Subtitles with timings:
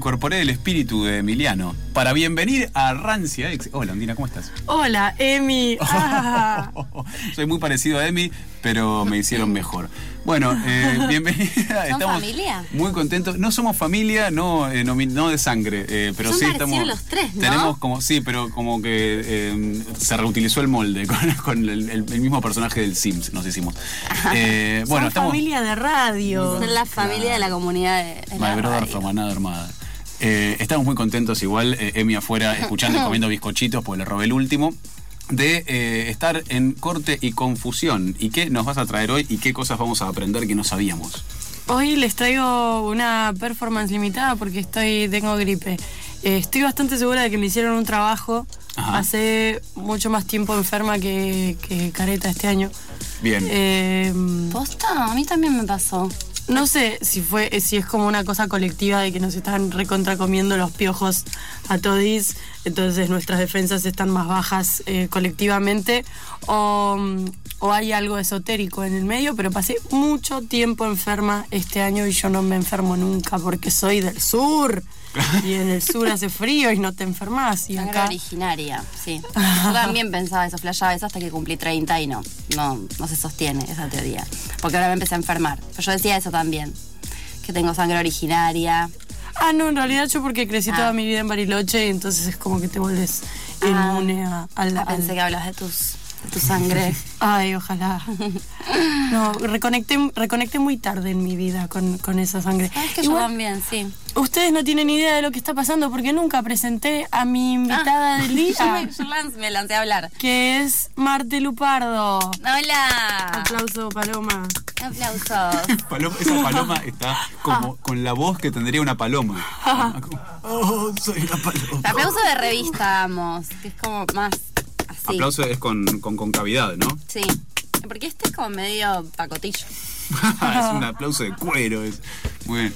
[0.00, 3.70] Incorporé el espíritu de Emiliano para bienvenir a Rancia Ex.
[3.72, 4.52] Hola, Andina, ¿cómo estás?
[4.66, 5.78] Hola, Emi.
[5.88, 6.70] Ah.
[7.34, 9.88] Soy muy parecido a Emi, pero me hicieron mejor.
[10.26, 11.88] Bueno, eh, bienvenida.
[11.88, 12.62] ¿Son familia?
[12.72, 13.38] Muy contentos.
[13.38, 16.86] No somos familia, no, eh, no, mi- no de sangre, eh, pero Son sí estamos.
[16.86, 17.40] los tres, ¿no?
[17.40, 22.12] Tenemos como, sí, pero como que eh, se reutilizó el molde con, con el, el-
[22.12, 23.74] el mismo personaje del Sims, nos hicimos.
[24.34, 25.30] Eh, bueno, Son estamos.
[25.30, 26.58] familia de radio.
[26.60, 28.86] Son la familia de la comunidad de, de la My brother radio.
[28.92, 29.72] from another mother.
[30.20, 34.24] Eh, estamos muy contentos igual, eh, Emi afuera escuchando y comiendo bizcochitos porque le robé
[34.24, 34.74] el último,
[35.30, 38.16] de eh, estar en corte y confusión.
[38.18, 40.64] ¿Y qué nos vas a traer hoy y qué cosas vamos a aprender que no
[40.64, 41.24] sabíamos?
[41.68, 45.76] Hoy les traigo una performance limitada porque estoy tengo gripe.
[46.22, 48.46] Eh, estoy bastante segura de que me hicieron un trabajo.
[48.76, 48.98] Ajá.
[48.98, 52.70] Hace mucho más tiempo enferma que, que Careta este año.
[53.20, 53.46] Bien.
[53.48, 54.12] Eh,
[54.52, 55.10] ¿Posta?
[55.10, 56.08] A mí también me pasó.
[56.48, 60.16] No sé si fue si es como una cosa colectiva de que nos están recontra
[60.16, 61.24] comiendo los piojos
[61.68, 66.04] a todis, entonces nuestras defensas están más bajas eh, colectivamente,
[66.46, 66.96] o,
[67.58, 72.12] o hay algo esotérico en el medio, pero pasé mucho tiempo enferma este año y
[72.12, 74.82] yo no me enfermo nunca porque soy del sur.
[75.44, 77.68] Y en el sur hace frío y no te enfermas.
[77.70, 78.04] Y Sangre acá.
[78.06, 79.20] originaria, sí.
[79.64, 82.22] Yo también pensaba eso, flashaba eso hasta que cumplí 30 y no,
[82.56, 84.26] no, no se sostiene esa teoría.
[84.60, 85.58] Porque ahora me empecé a enfermar.
[85.70, 86.72] Pero yo decía eso también,
[87.44, 88.90] que tengo sangre originaria.
[89.36, 90.76] Ah, no, en realidad yo porque crecí Ah.
[90.76, 93.22] toda mi vida en Bariloche y entonces es como que te vuelves
[93.62, 93.66] Ah.
[93.68, 95.92] inmune a, al- Ah, al- pensé que hablas de tus
[96.32, 96.94] tu sangre.
[97.20, 98.02] Ay, ojalá.
[99.12, 102.70] No, reconecté, reconecté muy tarde en mi vida con, con esa sangre.
[102.72, 103.86] ¿Sabes que yo Igual, también, sí.
[104.16, 108.18] Ustedes no tienen idea de lo que está pasando porque nunca presenté a mi invitada
[108.18, 110.10] del yo, día, me, yo lan- me lancé a hablar.
[110.18, 112.18] que es Marte Lupardo.
[112.18, 113.26] Hola.
[113.34, 114.46] Aplauso, Paloma.
[114.82, 115.82] Aplausos.
[115.88, 119.44] Paloma- esa paloma está como con la voz que tendría una paloma.
[120.48, 121.80] Oh, soy una paloma.
[121.80, 124.30] El aplauso de revista, vamos, que es como más
[124.86, 125.14] así.
[125.16, 126.86] Aplauso es con, con concavidad, ¿no?
[127.08, 127.22] Sí.
[127.88, 129.66] Porque este es como medio pacotillo.
[129.66, 131.82] es un aplauso de cuero.
[131.82, 132.00] Es.
[132.46, 132.74] Muy bien.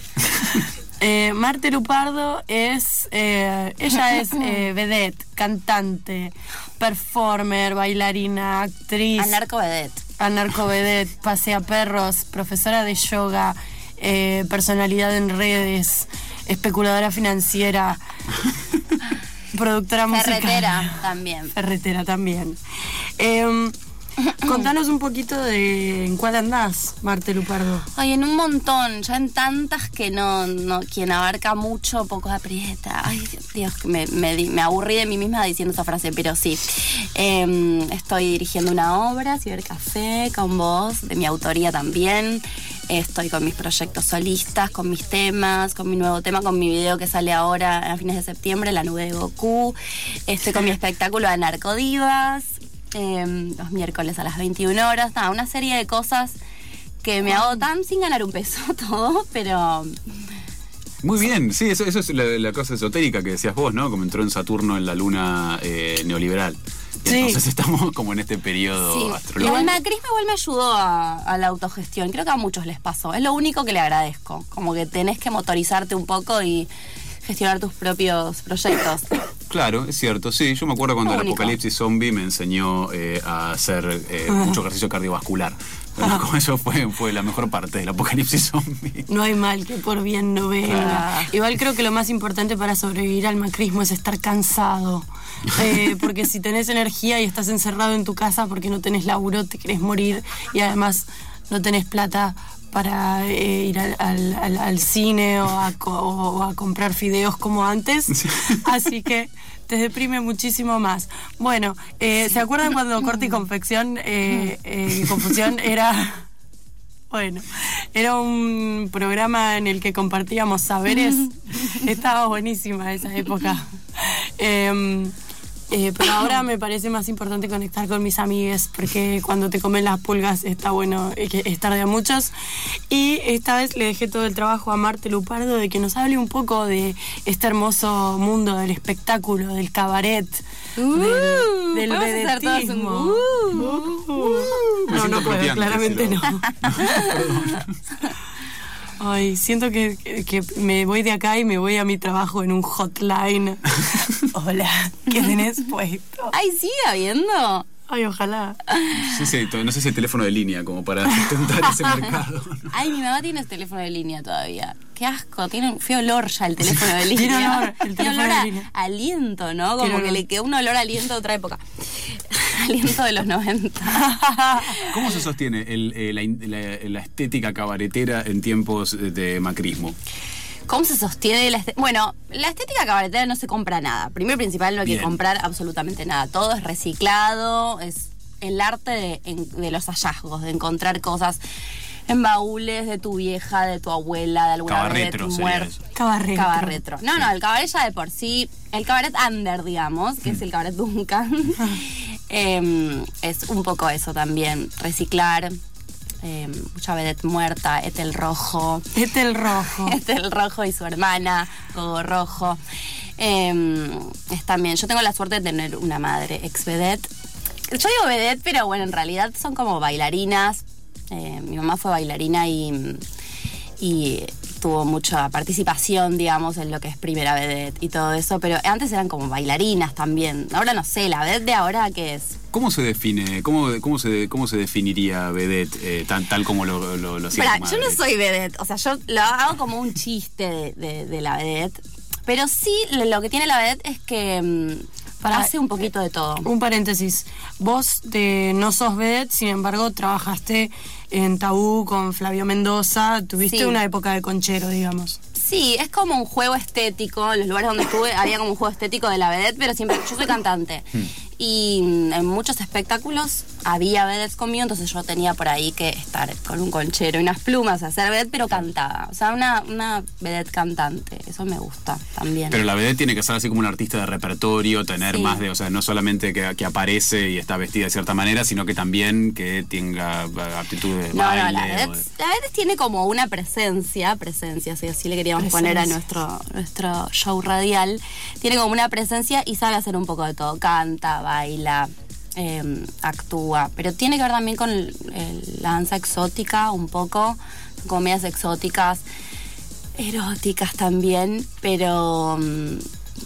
[1.00, 6.32] Eh, Marte Lupardo es, eh, ella es eh, vedette, cantante,
[6.78, 9.22] performer, bailarina, actriz.
[9.22, 10.02] Anarco vedette.
[10.18, 13.54] Anarcovedette, pasea perros, profesora de yoga,
[13.96, 16.08] eh, personalidad en redes,
[16.46, 17.98] especuladora financiera,
[19.56, 20.34] productora musical.
[20.34, 21.50] Ferretera también.
[21.50, 22.58] Ferretera también.
[24.48, 27.80] Contanos un poquito de en cuál andás, Marte Lupardo.
[27.96, 33.02] Ay, en un montón, ya en tantas que no, no quien abarca mucho, poco aprieta.
[33.04, 33.22] Ay,
[33.54, 36.58] Dios, me, me, aburrí de mí misma diciendo esa frase, pero sí.
[37.14, 42.42] Eh, estoy dirigiendo una obra, Cibercafé, con vos, de mi autoría también.
[42.90, 46.98] Estoy con mis proyectos solistas, con mis temas, con mi nuevo tema, con mi video
[46.98, 49.74] que sale ahora a fines de septiembre, La Nube de Goku.
[50.26, 52.42] Estoy con mi espectáculo de Narcodivas,
[52.94, 55.14] eh, los miércoles a las 21 horas.
[55.14, 56.32] Nada, una serie de cosas
[57.02, 59.84] que me hago tan sin ganar un peso todo, pero
[61.02, 63.90] Muy bien, sí, eso, eso es la, la cosa esotérica que decías vos, ¿no?
[63.90, 66.54] Como entró en Saturno en la luna eh, neoliberal.
[66.54, 67.14] Y Sí.
[67.16, 69.14] Entonces estamos como en este periodo sí.
[69.14, 69.46] astrológico.
[69.46, 72.10] Igual macrismo igual me ayudó a, a la autogestión.
[72.10, 73.14] Creo que a muchos les pasó.
[73.14, 74.44] Es lo único que le agradezco.
[74.50, 76.68] Como que tenés que motorizarte un poco y
[77.24, 79.02] gestionar tus propios proyectos.
[79.50, 80.54] Claro, es cierto, sí.
[80.54, 84.88] Yo me acuerdo cuando el apocalipsis zombie me enseñó eh, a hacer eh, mucho ejercicio
[84.88, 85.52] cardiovascular.
[85.96, 89.04] Pero como eso fue, fue la mejor parte del apocalipsis zombie.
[89.08, 91.18] No hay mal que por bien no venga.
[91.18, 91.26] Ah.
[91.32, 95.04] Igual creo que lo más importante para sobrevivir al macrismo es estar cansado.
[95.60, 99.46] Eh, porque si tenés energía y estás encerrado en tu casa porque no tenés laburo,
[99.46, 100.22] te querés morir
[100.54, 101.06] y además
[101.50, 102.34] no tenés plata
[102.72, 107.64] para eh, ir al, al- al- al cine o a, o a comprar fideos como
[107.66, 108.24] antes.
[108.64, 109.28] Así que
[109.66, 111.08] te deprime muchísimo más.
[111.38, 116.14] Bueno, eh, ¿se acuerdan cuando Corte y Confección, eh, eh, Confusión era...
[117.10, 117.40] Bueno,
[117.92, 121.16] era un programa en el que compartíamos saberes.
[121.88, 123.66] Estaba buenísima esa época.
[125.72, 129.84] Eh, pero ahora me parece más importante conectar con mis amigues porque cuando te comen
[129.84, 132.32] las pulgas está bueno eh, que estar de a muchos.
[132.88, 136.18] Y esta vez le dejé todo el trabajo a Marte Lupardo de que nos hable
[136.18, 140.26] un poco de este hermoso mundo del espectáculo, del cabaret,
[140.76, 140.84] del,
[141.76, 142.90] del Uh, podemos hacer todos un vedetismo.
[143.06, 144.30] uh.
[144.90, 146.40] Me No, no puedo, claramente si lo- no.
[149.02, 149.96] Ay, siento que,
[150.26, 153.56] que me voy de acá y me voy a mi trabajo en un hotline.
[154.34, 156.30] Hola, ¿qué tenés puesto?
[156.32, 157.66] Ay, sigue habiendo.
[157.92, 158.54] Ay, ojalá.
[158.68, 161.82] No sé, si, hay- no sé si hay teléfono de línea como para sustentar ese
[161.82, 162.40] mercado.
[162.72, 164.76] Ay, mi mamá tiene teléfono de línea todavía.
[164.94, 167.26] Qué asco, tiene un feo olor ya el teléfono de línea.
[167.28, 168.70] Tiene olor, el teléfono olor de a línea.
[168.74, 169.76] aliento, ¿no?
[169.76, 171.58] Como que le quedó un olor a aliento de otra época.
[172.62, 173.80] aliento de los 90.
[174.94, 179.96] ¿Cómo se sostiene el- eh, la, in- la- la estética cabaretera en tiempos de macrismo?
[180.70, 181.80] ¿Cómo se sostiene la estética?
[181.80, 184.08] Bueno, la estética cabaretera no se compra nada.
[184.10, 184.98] Primero y principal, no hay Bien.
[184.98, 186.28] que comprar absolutamente nada.
[186.28, 191.40] Todo es reciclado, es el arte de, en- de los hallazgos, de encontrar cosas
[192.06, 195.66] en baúles de tu vieja, de tu abuela, de alguna vez sería muerta.
[195.66, 195.82] eso.
[195.94, 196.36] Cabarretro.
[196.36, 196.98] Cabarretro.
[197.02, 200.50] No, no, el cabaret ya de por sí, el cabaret under, digamos, que es el
[200.52, 201.30] cabaret Duncan,
[202.28, 205.52] em, es un poco eso también, reciclar,
[206.22, 209.88] em, mucha vedette muerta, Etel Rojo, Este el rojo.
[209.92, 212.58] Etel Rojo y su hermana, Gogo Rojo.
[213.16, 213.98] Em,
[214.30, 217.08] es también, yo tengo la suerte de tener una madre ex vedette.
[217.70, 220.64] Yo digo vedette, pero bueno, en realidad son como bailarinas.
[221.10, 222.98] Eh, mi mamá fue bailarina y,
[223.80, 224.24] y
[224.60, 228.92] tuvo mucha participación, digamos, en lo que es primera vedette y todo eso, pero antes
[228.92, 230.46] eran como bailarinas también.
[230.52, 232.36] Ahora no sé, la vedette de ahora, ¿qué es?
[232.50, 236.96] ¿Cómo se define, cómo, cómo, se, cómo se definiría vedette eh, tan, tal como lo,
[236.96, 240.72] lo, lo yo no soy vedette, o sea, yo lo hago como un chiste de,
[240.76, 241.80] de- de la vedette,
[242.26, 246.00] pero sí lo lo que tiene la vedette es que mm, Para- hace un poquito
[246.00, 246.36] de todo.
[246.44, 247.26] Un paréntesis.
[247.58, 250.70] Vos de, no sos vedette, sin embargo, trabajaste
[251.10, 253.20] en Tabú con Flavio Mendoza.
[253.26, 253.64] Tuviste Sí.
[253.64, 255.20] una época de conchero, digamos.
[255.32, 257.32] Sí, es como un juego estético.
[257.32, 259.98] En los lugares donde estuve había como un juego estético de la vedette, pero siempre.
[260.08, 260.84] Yo soy cantante.
[261.42, 266.30] Y mm, en muchos espectáculos había vedettes conmigo, entonces yo tenía por ahí que estar
[266.46, 269.08] con un conchero y unas plumas, hacer vedette, pero cantada.
[269.10, 271.18] O sea, una, una vedette cantante.
[271.26, 272.50] Eso me gusta también.
[272.50, 275.22] Pero la vedette tiene que ser así como un artista de repertorio, tener Sí.
[275.22, 278.44] más de, o sea, no solamente que, que aparece y está vestida de cierta manera,
[278.44, 281.44] sino que también que tenga eh, aptitud de No, baile.
[281.44, 285.50] no, la de- vedette, la vedette tiene como una presencia, presencia, si así le queríamos
[285.50, 287.98] poner a nuestro, nuestro show radial,
[288.40, 291.88] tiene como una presencia y sabe hacer un poco de todo, canta, baila,
[292.36, 297.36] eh, actúa, pero tiene que ver también con el- el- la danza exótica un poco,
[297.86, 299.00] comedias exóticas,
[299.98, 302.78] eróticas también, pero mm,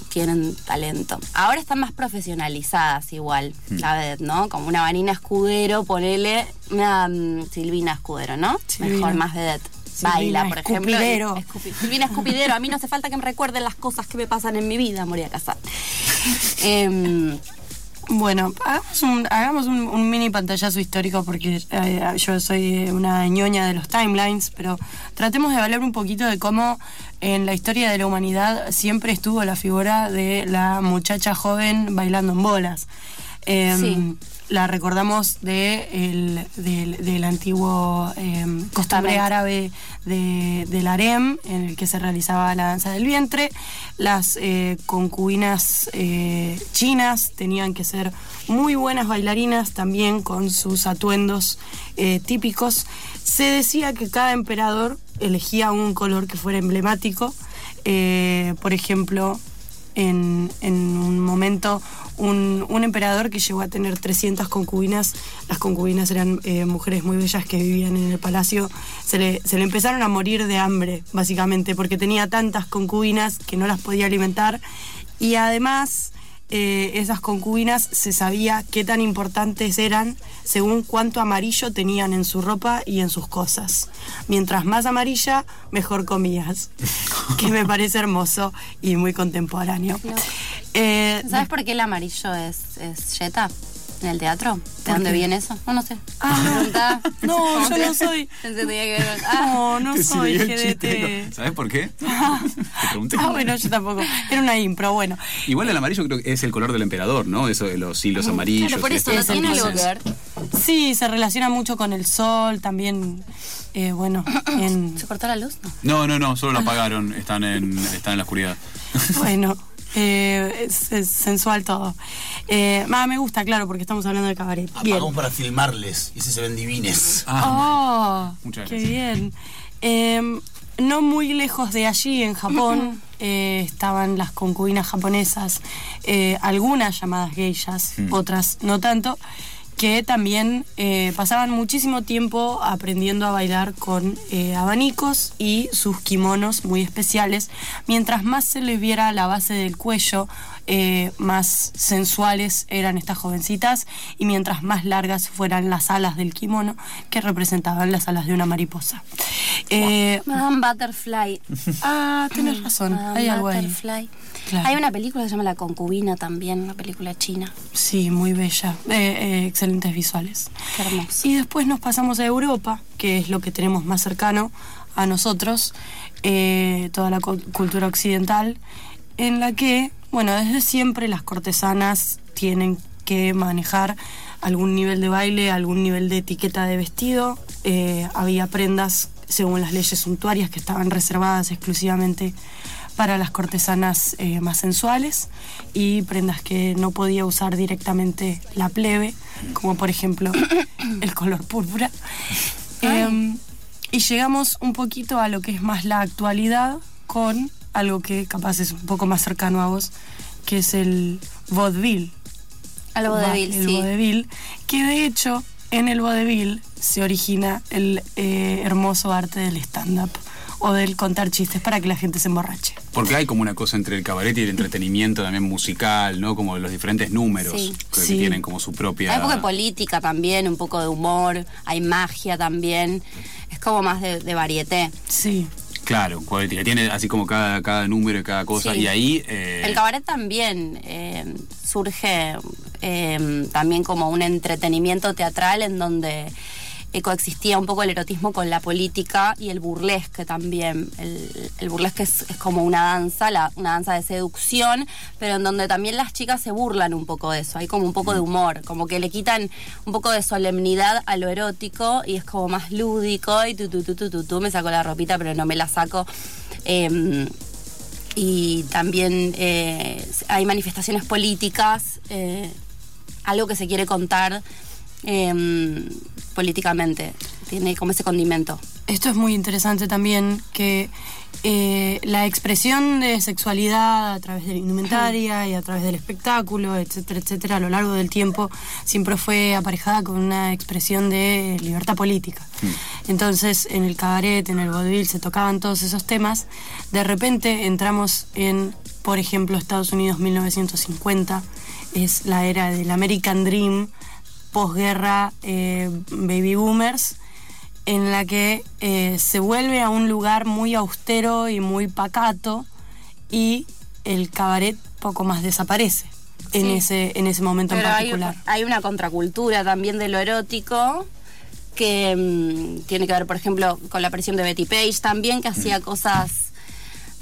[0.09, 1.19] tienen talento.
[1.35, 4.49] Ahora están más profesionalizadas igual, la vedette, ¿no?
[4.49, 8.57] Como una Vanina Escudero, ponele, una mm, Silvina Escudero, ¿no?
[8.67, 8.95] Silvina.
[8.97, 9.69] Mejor, más vedette.
[9.95, 10.91] Silvina Baila, por ejemplo.
[10.93, 11.37] Escupidero.
[11.37, 12.55] Escupi- Silvina Escupidero.
[12.55, 14.77] A mí no hace falta que me recuerden las cosas que me pasan en mi
[14.77, 15.57] vida, moría casar.
[16.63, 17.39] Em,
[18.09, 23.75] Bueno, hagamos un, hagamos un, mini pantallazo histórico porque eh, yo soy una ñoña de
[23.75, 24.79] los timelines, pero
[25.15, 26.79] tratemos de hablar un poquito de cómo
[27.21, 32.33] en la historia de la humanidad siempre estuvo la figura de la muchacha joven bailando
[32.33, 32.89] en bolas.
[33.47, 34.17] Em, Sí.
[34.51, 39.71] La recordamos de el- del, del antiguo em, costumbre árabe
[40.05, 43.51] de, del harem, en el que se realizaba la danza del vientre.
[43.97, 48.13] Las eh, concubinas eh, chinas tenían que ser
[48.47, 51.59] muy buenas bailarinas también con sus atuendos
[51.97, 52.87] eh, típicos.
[53.25, 57.35] Se decía que cada emperador elegía un color que fuera emblemático.
[57.87, 59.41] Eh, por ejemplo,
[59.95, 61.83] en, un momento
[62.17, 65.15] un, un emperador que llegó a tener 300 concubinas,
[65.49, 68.71] las concubinas eran eh, mujeres muy bellas que vivían en el palacio,
[69.05, 73.57] se le, se le empezaron a morir de hambre, básicamente, porque tenía tantas concubinas que
[73.57, 74.61] no las podía alimentar.
[75.21, 76.13] Y además
[76.57, 82.43] eh, esas concubinas se sabía qué tan importantes eran según cuánto amarillo tenían en su
[82.43, 83.91] ropa y en sus cosas.
[84.29, 86.71] Mientras más amarilla, mejor comías,
[87.39, 89.99] que me parece hermoso y muy contemporáneo.
[90.05, 90.15] No.
[90.75, 93.19] Eh, ¿Sabes por qué el amarillo es, es
[94.05, 94.55] en el teatro?
[94.57, 95.17] ¿De ¿Por dónde qué?
[95.17, 95.59] viene eso?
[95.67, 95.97] No, no sé.
[96.21, 97.25] Ah, no.
[97.35, 98.29] No, yo no soy.
[98.43, 101.33] Pensé que tenía que ver con- Ah, No, no soy GDT.
[101.35, 101.89] ¿Sabes por qué?
[101.99, 103.17] Te pregunté.
[103.19, 104.03] Ah, bueno, yo tampoco.
[104.31, 105.17] Era una impro, bueno.
[105.47, 107.49] Igual el amarillo creo que es el color del emperador, ¿no?
[107.49, 108.69] Eso de los hilos amarillos.
[108.69, 109.35] claro, por eso esto.
[109.35, 109.99] no tiene algo que ver.
[110.63, 113.25] Sí, se relaciona mucho con el sol, también,
[113.73, 114.99] eh, bueno, en...
[114.99, 115.55] ¿Se cortó la luz?
[115.83, 115.95] No.
[115.95, 118.57] No, no, no, solo lo apagaron, están en, están en la oscuridad.
[119.17, 119.57] Bueno,
[119.95, 121.95] eh, es, es sensual todo.
[122.49, 124.71] Eh, ma, me gusta, claro, porque estamos hablando de cabaret.
[124.83, 124.97] Bien.
[124.97, 127.25] Apagamos para filmarles y se ven divines.
[127.27, 128.91] Ah, Oh, Muchas qué gracias.
[128.91, 129.33] bien.
[129.83, 130.41] Eh,
[130.79, 135.61] no muy lejos de allí, en Japón, eh, estaban las concubinas japonesas,
[136.03, 139.17] eh, algunas llamadas geishas, otras no tanto,
[139.77, 146.65] que también eh, pasaban muchísimo tiempo aprendiendo a bailar con eh, abanicos y sus kimonos
[146.65, 147.51] muy especiales.
[147.87, 150.29] Mientras más se les viera la base del cuello,
[150.67, 153.87] eh, más sensuales eran estas jovencitas
[154.19, 156.77] y mientras más largas fueran las alas del kimono
[157.11, 159.03] que representaban las alas de una mariposa.
[159.71, 161.41] Eh, Madame Butterfly.
[161.83, 163.57] ah, tenés razón, Madame hay algo ahí.
[163.67, 164.09] Butterfly.
[164.51, 164.69] Claro.
[164.69, 167.53] Hay una película que se llama La Concubina también, una película china.
[167.73, 168.75] Sí, muy bella.
[168.89, 170.51] Eh, eh, excelentes visuales.
[170.77, 171.27] Qué hermoso.
[171.29, 174.51] Y después nos pasamos a Europa, que es lo que tenemos más cercano
[174.97, 175.75] a nosotros,
[176.23, 178.59] eh, toda la cu- cultura occidental,
[179.17, 183.97] en la que, bueno, desde siempre las cortesanas tienen que manejar
[184.41, 187.37] algún nivel de baile, algún nivel de etiqueta de vestido.
[187.65, 192.33] Eh, había prendas, según las leyes suntuarias, que estaban reservadas exclusivamente
[192.95, 195.31] para las cortesanas eh, más sensuales
[195.73, 199.15] y prendas que no podía usar directamente la plebe,
[199.53, 200.31] como por ejemplo
[201.01, 201.91] el color púrpura.
[202.83, 203.37] Em,
[203.91, 206.79] y llegamos un poquito a lo que es más la actualidad
[207.09, 209.93] con algo que capaz es un poco más cercano a vos,
[210.47, 212.11] que es el vaudeville.
[212.95, 213.77] Al vodevil, el sí.
[213.77, 214.29] vodevil,
[214.67, 220.11] que de hecho en el vodevil se origina el eh, hermoso arte del stand-up
[220.61, 222.75] o del contar chistes para que la gente se emborrache.
[222.93, 226.37] Porque hay como una cosa entre el cabaret y el entretenimiento también musical, ¿no?
[226.37, 227.73] Como los diferentes números Sí.
[227.93, 228.17] que Sí.
[228.17, 229.11] tienen como su propia...
[229.11, 233.03] Hay un poco de política también, un poco de humor, hay magia también.
[233.51, 234.91] Es como más de, de varieté.
[235.09, 235.49] Sí.
[235.85, 236.23] Claro.
[236.65, 238.73] Tiene así como cada, cada número y cada cosa.
[238.73, 238.81] Sí.
[238.81, 239.25] Y ahí...
[239.29, 241.25] eh, El cabaret también eh,
[241.65, 242.37] surge
[242.83, 246.33] eh, también como un entretenimiento teatral en donde eh,
[247.03, 250.91] coexistía un poco el erotismo con la política y el burlesque también.
[250.99, 254.87] El, el burlesque es, es como una danza, la- una danza de seducción,
[255.19, 257.59] pero en donde también las chicas se burlan un poco de eso.
[257.59, 259.51] Hay como un poco de humor, como que le quitan
[259.87, 263.83] un poco de solemnidad a lo erótico y es como más lúdico y tú, tú,
[263.83, 266.07] tú, tú, tú, tú, me saco la ropita pero no me la saco.
[266.65, 267.29] Em,
[268.17, 272.49] y también eh, hay manifestaciones políticas, eh,
[273.25, 274.43] algo que se quiere contar
[275.03, 275.89] eh,
[276.35, 277.13] políticamente,
[277.49, 278.59] tiene como ese condimento.
[278.87, 280.91] Esto es muy interesante también, que
[281.43, 286.77] eh, la expresión de sexualidad a través de la indumentaria y a través del espectáculo,
[286.77, 288.51] etcétera, etcétera, a lo largo del tiempo
[288.85, 292.47] siempre fue aparejada con una expresión de libertad política.
[293.09, 296.47] Entonces, en el cabaret, en el vaudeville, se tocaban todos esos temas.
[296.93, 301.43] De repente entramos en, por ejemplo, Estados Unidos 1950,
[301.95, 303.89] es la era del American Dream,
[304.55, 307.17] posguerra, eh, baby boomers
[307.87, 312.65] en la que eh, se vuelve a un lugar muy austero y muy pacato
[313.31, 313.67] y
[314.05, 316.07] el cabaret poco más desaparece
[316.53, 318.37] en ese en ese momento Pero en particular.
[318.47, 321.05] hay una contracultura también de lo erótico
[321.75, 325.49] que mm, tiene que ver, por ejemplo, con la aparición de Betty Page también, que
[325.49, 326.53] hacía cosas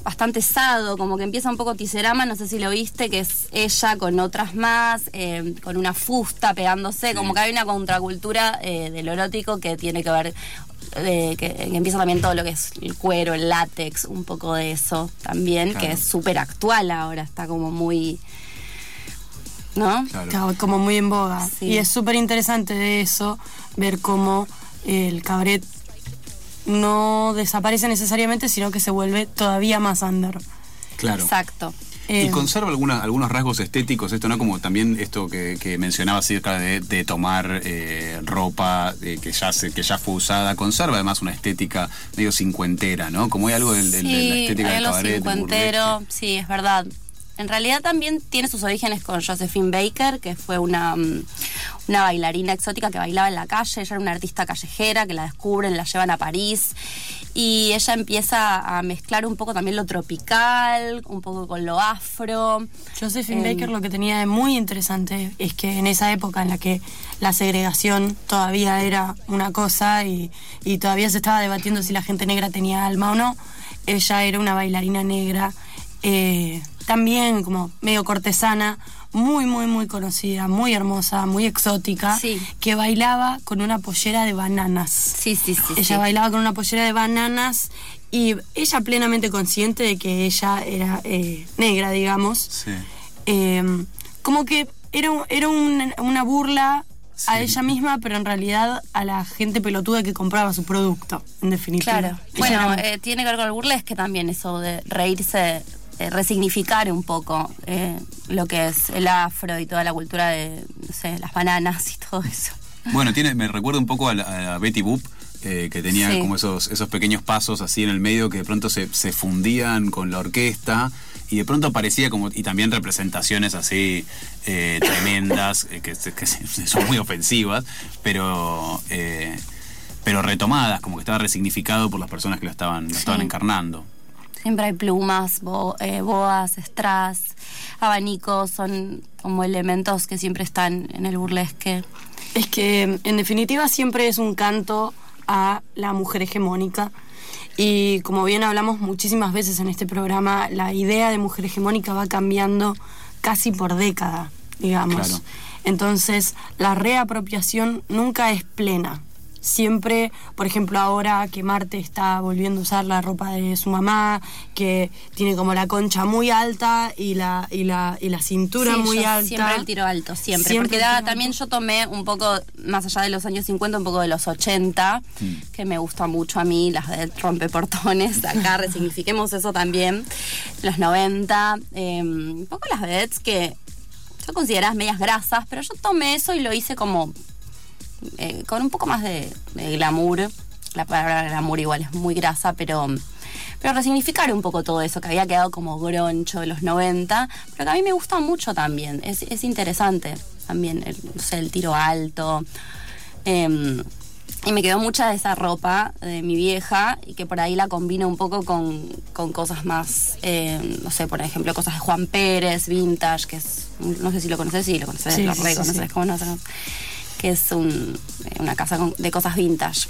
[0.02, 3.46] bastante sado, como que empieza un poco Ticerama, no sé si lo viste, que es
[3.52, 8.90] ella con otras más, eh, con una fusta pegándose, como que hay una contracultura eh,
[8.90, 10.34] de lo erótico que tiene que ver,
[10.96, 14.54] eh, que, que empieza también todo lo que es el cuero, el látex, un poco
[14.54, 15.86] de eso también, Claro.
[15.86, 18.18] que es súper actual ahora, está como muy...
[19.74, 20.04] ¿No?
[20.28, 20.54] Claro.
[20.58, 21.48] Como muy en boga.
[21.58, 21.64] Sí.
[21.66, 23.38] Y es súper interesante de eso
[23.76, 24.46] ver cómo
[24.84, 25.64] el cabaret
[26.66, 30.38] no desaparece necesariamente, sino que se vuelve todavía más under.
[30.96, 31.22] Claro.
[31.24, 31.74] Exacto.
[32.08, 34.36] Y Eh, conserva alguna- algunos rasgos estéticos, esto, ¿no?
[34.36, 39.52] Como también esto que, que mencionaba acerca de, de tomar eh, ropa eh, que, ya
[39.52, 40.56] se, que ya fue usada.
[40.56, 43.28] Conserva además una estética medio cincuentera, ¿no?
[43.28, 45.14] Como hay algo del, del- de la estética hay del algo cabaret.
[45.14, 46.86] cincuentero, sí, es verdad.
[47.38, 51.24] En realidad también tiene sus orígenes con Josephine Baker, que fue una, mm,
[51.88, 53.80] una bailarina exótica que bailaba en la calle.
[53.80, 56.74] Ella era una artista callejera que la descubren, la llevan a París.
[57.34, 62.66] Y ella empieza a mezclar un poco también lo tropical, un poco con lo afro.
[63.00, 66.50] Josephine Em, Baker lo que tenía de muy interesante es que en esa época en
[66.50, 66.82] la que
[67.20, 70.30] la segregación todavía era una cosa y,
[70.64, 73.36] y todavía se estaba debatiendo si la gente negra tenía alma o no,
[73.86, 75.52] ella era una bailarina negra,
[76.02, 78.78] eh, también como medio cortesana,
[79.12, 82.40] muy, muy, muy conocida, muy hermosa, muy exótica, Sí.
[82.60, 84.90] que bailaba con una pollera de bananas.
[84.90, 85.62] Sí, sí, sí.
[85.76, 85.96] Ella sí.
[85.96, 87.70] bailaba con una pollera de bananas
[88.10, 92.38] y ella plenamente consciente de que ella era eh, negra, digamos.
[92.38, 92.70] Sí.
[93.26, 93.84] Eh,
[94.22, 96.84] como que era, un- era un- una burla
[97.26, 101.50] a ella misma, pero en realidad a la gente pelotuda que compraba su producto, en
[101.50, 101.98] definitiva.
[101.98, 102.18] Claro.
[102.38, 105.62] Bueno, era- eh, tiene que ver con el burlesque también, eso de reírse,
[106.06, 110.64] eh, resignificar un poco eh, lo que es el afro y toda la cultura de,
[110.86, 112.52] no sé, las bananas y todo eso.
[112.92, 115.02] Bueno, tiene, me recuerda un poco a, la- a Betty Boop,
[115.44, 116.20] eh, que tenía Sí.
[116.20, 119.90] como esos, esos pequeños pasos así en el medio que de pronto se, se fundían
[119.90, 120.90] con la orquesta
[121.30, 124.04] y de pronto parecía como, y también representaciones así
[124.46, 126.26] eh, tremendas, eh, que, que
[126.66, 127.64] son muy ofensivas,
[128.02, 129.36] pero, eh,
[130.04, 133.84] pero retomadas, como que estaba resignificado por las personas que lo estaban, lo estaban encarnando.
[134.42, 137.20] Siempre hay plumas, bo- eh, boas, strass,
[137.80, 141.84] abanicos, son como elementos que siempre están en el burlesque.
[142.34, 144.92] Es que en definitiva siempre es un canto
[145.28, 146.90] a la mujer hegemónica.
[147.56, 152.06] Y como bien hablamos muchísimas veces en este programa, la idea de mujer hegemónica va
[152.06, 152.74] cambiando
[153.20, 155.06] casi por década, digamos.
[155.08, 155.22] Claro.
[155.64, 159.02] Entonces, la reapropiación nunca es plena.
[159.42, 164.22] Siempre, por ejemplo, ahora que Marte está volviendo a usar la ropa de su mamá,
[164.54, 168.80] que tiene como la concha muy alta y la, y la, y la cintura Sí,
[168.80, 169.26] muy yo alta.
[169.28, 170.48] Siempre el tiro alto, siempre.
[170.48, 171.40] Siempre porque da- también alto.
[171.44, 175.02] yo tomé un poco, más allá de los años 50, un poco de los 80,
[175.52, 178.24] que me gusta mucho a mí, las de rompeportones.
[178.24, 180.04] Acá resignifiquemos eso también.
[180.62, 183.56] Los 90, eh, un poco las vedettes que
[184.24, 187.12] son consideradas medias grasas, pero yo tomé eso y lo hice como
[188.18, 190.30] eh, con un poco más de, de glamour.
[190.74, 192.86] La palabra glamour igual es muy grasa, pero,
[193.60, 197.64] pero resignificar un poco todo eso que había quedado como groncho de los 90, pero
[197.64, 199.00] que a mí me gusta mucho también.
[199.04, 200.14] Es, es interesante
[200.46, 202.44] también, el, no sé, el tiro alto.
[203.24, 203.82] Em,
[204.44, 207.68] y me quedó mucha de esa ropa de mi vieja y que por ahí la
[207.68, 212.08] combino un poco con, con cosas más, eh, no sé, por ejemplo, cosas de Juan
[212.08, 215.42] Pérez, vintage, que es, no sé si lo conoces, sí, lo conoces, Sí, lo sí,
[215.42, 215.88] sí, reconoces, sí.
[215.88, 216.16] ¿cómo no?
[217.22, 219.88] Que es un, eh, una casa de cosas vintage.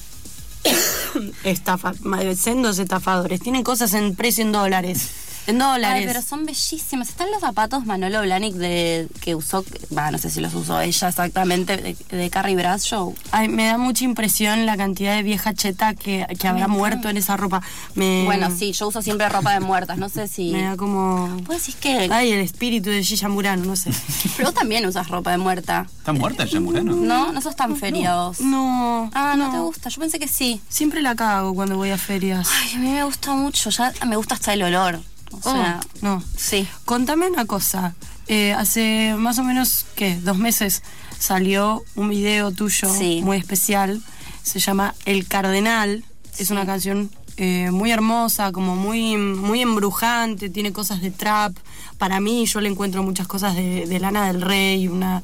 [1.45, 1.93] estafa,
[2.37, 3.41] sendos estafadores.
[3.41, 5.11] Tienen cosas en precio en dólares.
[5.47, 6.03] En dólares.
[6.03, 7.09] Ay, pero son bellísimas.
[7.09, 9.65] Están los zapatos Manolo Blahnik de, que usó,
[9.97, 13.15] va, no sé si los usó ella exactamente, de, de Carrie Bradshaw.
[13.33, 17.17] Ay, me da mucha impresión la cantidad de vieja cheta que, que habrá muerto en
[17.17, 17.63] esa ropa.
[17.95, 20.51] Me, Bueno, sí, yo uso siempre ropa de muertas, no sé si...
[20.53, 21.29] Me da como.
[21.43, 22.09] Vos decís que...
[22.11, 23.91] Ay, el espíritu de Gilla Murano, no sé.
[24.37, 25.87] Pero vos también usas ropa de muerta.
[25.99, 26.95] ¿Está muerta ya Murano?
[26.95, 27.33] ¿No?
[27.33, 28.41] No sos tan feria vos.
[28.41, 29.11] No.
[29.15, 29.89] Ah, no, te gusta.
[29.89, 30.61] Yo pensé que sí.
[30.69, 32.49] Siempre la cago cuando voy a ferias.
[32.53, 33.71] Ay, a mí me gusta mucho.
[33.71, 35.01] Ya me gusta hasta el olor.
[35.33, 36.23] O sea, Oh, no.
[36.37, 36.67] sí.
[36.85, 37.95] Contame una cosa.
[38.29, 40.17] Eh, hace más o menos, ¿qué?
[40.17, 40.83] Dos meses
[41.19, 43.21] salió un video tuyo Sí.
[43.23, 44.01] muy especial.
[44.43, 46.05] Se llama El Cardenal.
[46.39, 51.57] Es una canción eh, muy hermosa, como muy, muy embrujante, tiene cosas de trap.
[51.99, 55.23] Para mí, yo le encuentro muchas cosas de, de Lana del Rey, una,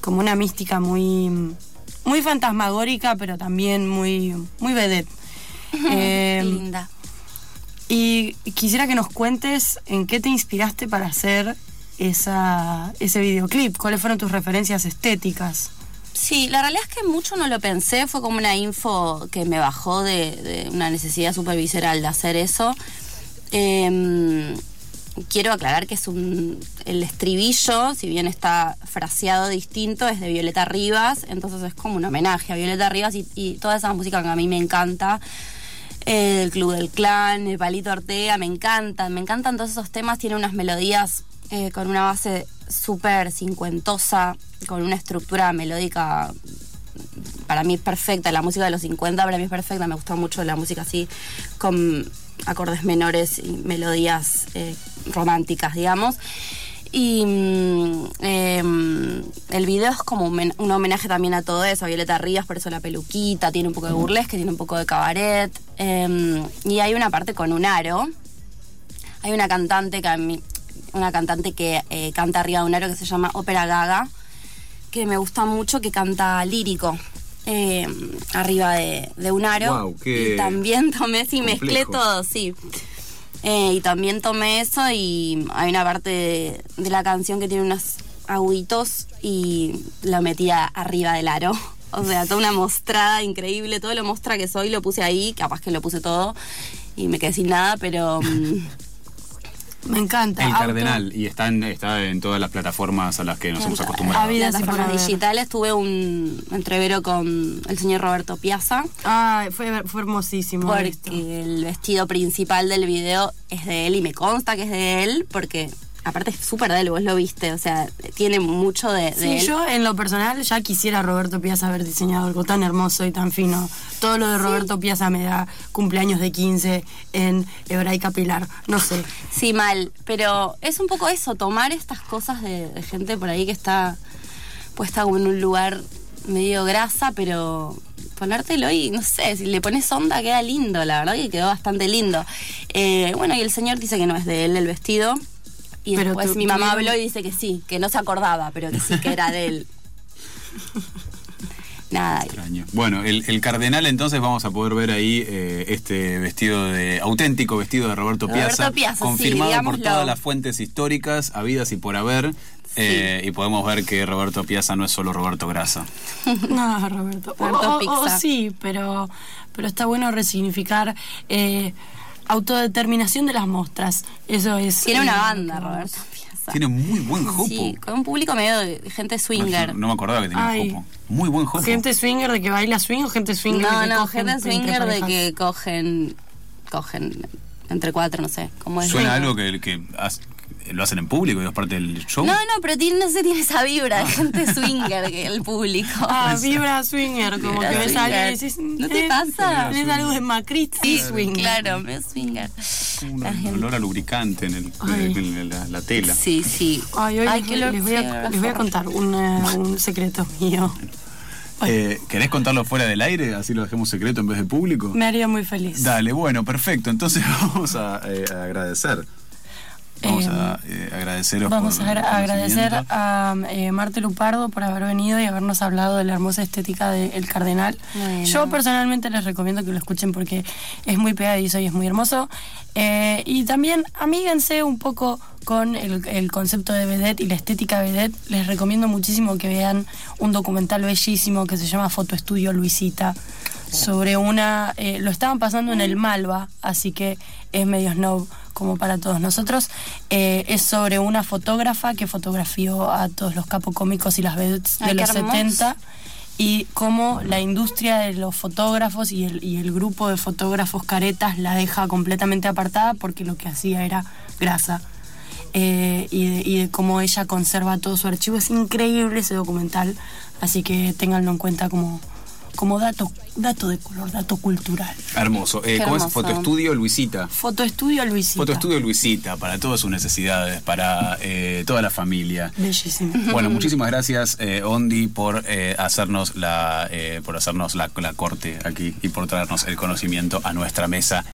[0.00, 1.28] como una mística muy,
[2.04, 5.08] muy fantasmagórica, pero también muy, muy vedette.
[5.70, 6.88] Qué Eh, linda.
[7.90, 11.56] Y quisiera que nos cuentes en qué te inspiraste para hacer
[11.98, 13.76] esa, ese videoclip.
[13.76, 15.70] ¿Cuáles fueron tus referencias estéticas?
[16.12, 19.58] Sí, la realidad es que mucho no lo pensé, fue como una info que me
[19.58, 22.76] bajó de, una necesidad súper visceral de hacer eso.
[23.50, 24.56] Em,
[25.28, 26.60] quiero aclarar que es un.
[26.84, 32.04] El estribillo, si bien está fraseado distinto, es de Violeta Rivas, entonces es como un
[32.04, 35.20] homenaje a Violeta Rivas y, y toda esa música que a mí me encanta.
[36.06, 40.36] El Club del Clan, el Palito Ortega, me encantan, me encantan todos esos temas, tiene
[40.36, 44.36] unas melodías eh, con una base súper cincuentosa,
[44.66, 46.32] con una estructura melódica
[47.46, 50.14] para mí es perfecta, la música de los 50 para mí es perfecta, me gusta
[50.14, 51.08] mucho la música así
[51.58, 52.10] con
[52.46, 54.74] acordes menores y melodías eh,
[55.12, 56.16] románticas, digamos.
[56.92, 61.84] Y mm, em, el video es como un, men- un homenaje también a todo eso,
[61.84, 64.76] a Violeta Rivas, por eso la peluquita, tiene un poco de burlesque, tiene un poco
[64.76, 65.52] de cabaret.
[65.76, 68.08] em, y hay una parte con un aro.
[69.22, 70.40] Hay una cantante que a mí-
[70.92, 74.08] una cantante que eh, canta arriba de un aro que se llama Ópera Gaga,
[74.90, 76.98] que me gusta mucho, que canta lírico.
[77.46, 77.86] eh,
[78.34, 79.94] arriba de, de un aro.
[80.02, 81.92] Qué y también tomé, sí, mezclé complejo.
[81.92, 82.54] todo, sí.
[83.42, 87.96] Eh, y también tomé eso y hay una parte de, la canción que tiene unos
[88.26, 91.52] aguitos y lo metí arriba del aro.
[91.92, 95.60] O sea, toda una mostrada increíble, todo lo mostra que soy lo puse ahí, capaz
[95.60, 96.36] que lo puse todo
[96.94, 98.68] y me quedé sin nada, pero mm,
[99.86, 100.42] Me encanta.
[100.44, 103.64] El Auto- Cardenal, y está en, está en todas las plataformas a las que nos
[103.64, 104.24] hemos acostumbrado.
[104.24, 108.84] Habidas plataformas digitales tuve un entrevero con el señor Roberto Piazza.
[109.04, 110.74] Ay, fue, fue hermosísimo.
[110.76, 111.10] esto.
[111.10, 115.04] Porque el vestido principal del video es de él y me consta que es de
[115.04, 115.70] él porque
[116.04, 119.28] aparte es súper de él, vos lo viste, o sea, tiene mucho de, de Sí,
[119.38, 119.46] él.
[119.46, 123.12] yo en lo personal ya quisiera a Roberto Piazza haber diseñado algo tan hermoso y
[123.12, 123.68] tan fino.
[124.00, 128.48] Todo lo de Roberto Piazza me da cumpleaños de 15 en Hebraica Pilar.
[128.66, 129.02] No sé.
[129.30, 133.44] Sí, mal, pero es un poco eso, tomar estas cosas de, de gente por ahí
[133.46, 133.96] que está
[134.74, 135.80] puesta como en un lugar
[136.26, 137.76] medio grasa, pero
[138.18, 141.88] ponértelo y no sé, si le pones onda queda lindo, la verdad que quedó bastante
[141.88, 142.24] lindo.
[142.74, 145.14] Eh, bueno, y el señor dice que no es de él el vestido,
[145.92, 148.70] Y Pero después mi mamá habló y dice que sí, que no se acordaba, pero
[148.70, 149.66] que sí que era de él.
[151.90, 152.22] Nada.
[152.22, 152.64] Extraño.
[152.72, 157.56] Bueno, el, el cardenal entonces vamos a poder ver ahí eh, este vestido de auténtico
[157.56, 161.76] vestido de Roberto Roberto Piazza, Piazza, sí, confirmado por todas las fuentes históricas habidas y
[161.78, 162.32] por haber.
[162.76, 165.84] eh, y podemos ver que Roberto Piazza no es solo Roberto Grasa.
[166.48, 167.34] No, Roberto.
[167.38, 168.18] O- Roberto o- o Pizza.
[168.20, 169.10] sí, pero,
[169.52, 170.94] pero está bueno resignificar
[171.28, 171.74] eh,
[172.30, 174.04] autodeterminación de las muestras.
[174.28, 174.84] Eso es.
[174.84, 176.52] Tiene una eh, banda, Roberto Piazza.
[176.52, 177.48] Tiene muy buen jopo.
[177.48, 179.74] Sí, con un público medio de gente swinger.
[179.74, 180.70] No, no me acordaba que tenía Ay.
[180.70, 180.84] jopo.
[181.08, 181.64] Muy buen jopo.
[181.64, 184.42] ¿Gente swinger de que baila swing o gente swinger No, de que no, cogen gente
[184.42, 186.14] swinger de que cogen,
[186.70, 187.26] cogen
[187.68, 188.88] entre cuatro, no sé, cómo es.
[188.88, 189.82] Suena algo que, que
[190.72, 192.24] lo hacen en público y es parte del show.
[192.24, 195.88] No, no, pero tiene, no sé, tiene esa vibra de gente swinger que el público.
[196.02, 198.56] Ah, vibra swinger, como Vibra que ves a alguien y decís.
[198.58, 199.70] ¿No te pasa?
[199.70, 201.36] Tenés algo de macrista y swinger.
[201.62, 202.50] Claro, medio swinger.
[203.02, 206.14] Un olor a lubricante en, el, en la, la tela.
[206.14, 206.82] Sí, sí.
[206.96, 210.26] Ay, hoy Ay, les, voy- les voy a, loco, les voy a contar un secreto
[210.40, 210.72] mío.
[211.66, 213.34] Eh, ¿Querés contarlo fuera del aire?
[213.34, 214.88] Así lo dejemos secreto en vez de público.
[214.94, 215.82] Me haría muy feliz.
[215.82, 216.88] Dale, bueno, perfecto.
[216.90, 219.06] Entonces vamos a, eh, a agradecer.
[220.02, 224.84] Vamos Eh, a eh, agradeceros Vamos por a agradecer a eh, Marte Lupardo por haber
[224.84, 227.76] venido y habernos hablado de la hermosa estética de El Cardenal.
[227.94, 228.24] Bueno.
[228.24, 230.44] Yo personalmente les recomiendo que lo escuchen porque
[230.86, 232.28] es muy pegadizo y es muy hermoso.
[232.74, 237.80] Eh, y también amíguense un poco con el, el concepto de vedette y la estética
[237.82, 238.14] vedette.
[238.28, 239.86] Les recomiendo muchísimo que vean
[240.18, 243.14] un documental bellísimo que se llama Fotoestudio Luisita
[243.70, 244.72] sobre una...
[244.76, 247.18] eh, lo estaban pasando en el Malva, así que
[247.52, 248.26] es medio snob
[248.60, 249.70] como para todos nosotros.
[250.10, 254.84] Eh, es sobre una fotógrafa que fotografió a todos los capocómicos y las vedettes de
[254.84, 255.32] Ay, los hermoso.
[255.32, 255.76] 70
[256.38, 261.38] y cómo la industria de los fotógrafos y el, y el grupo de fotógrafos caretas
[261.38, 264.04] la deja completamente apartada porque lo que hacía era
[264.38, 264.80] grasa.
[265.52, 268.36] Eh, y, de, y de cómo ella conserva todo su archivo.
[268.36, 269.96] Es increíble ese documental,
[270.40, 272.00] así que ténganlo en cuenta como,
[272.56, 274.94] como dato, dato de color, dato cultural.
[275.16, 275.62] Hermoso.
[275.64, 276.10] Eh, ¿Cómo es hermoso.
[276.10, 277.28] Fotoestudio Luisita?
[277.28, 278.36] Fotoestudio Luisita.
[278.38, 282.52] Fotoestudio Luisita, para todas sus necesidades, para eh, toda la familia.
[282.56, 283.12] Bellísimo.
[283.30, 288.58] Bueno, muchísimas gracias, eh, Ondi, por eh, hacernos la, eh, por hacernos la, la corte
[288.64, 291.24] aquí y por traernos el conocimiento a nuestra mesa.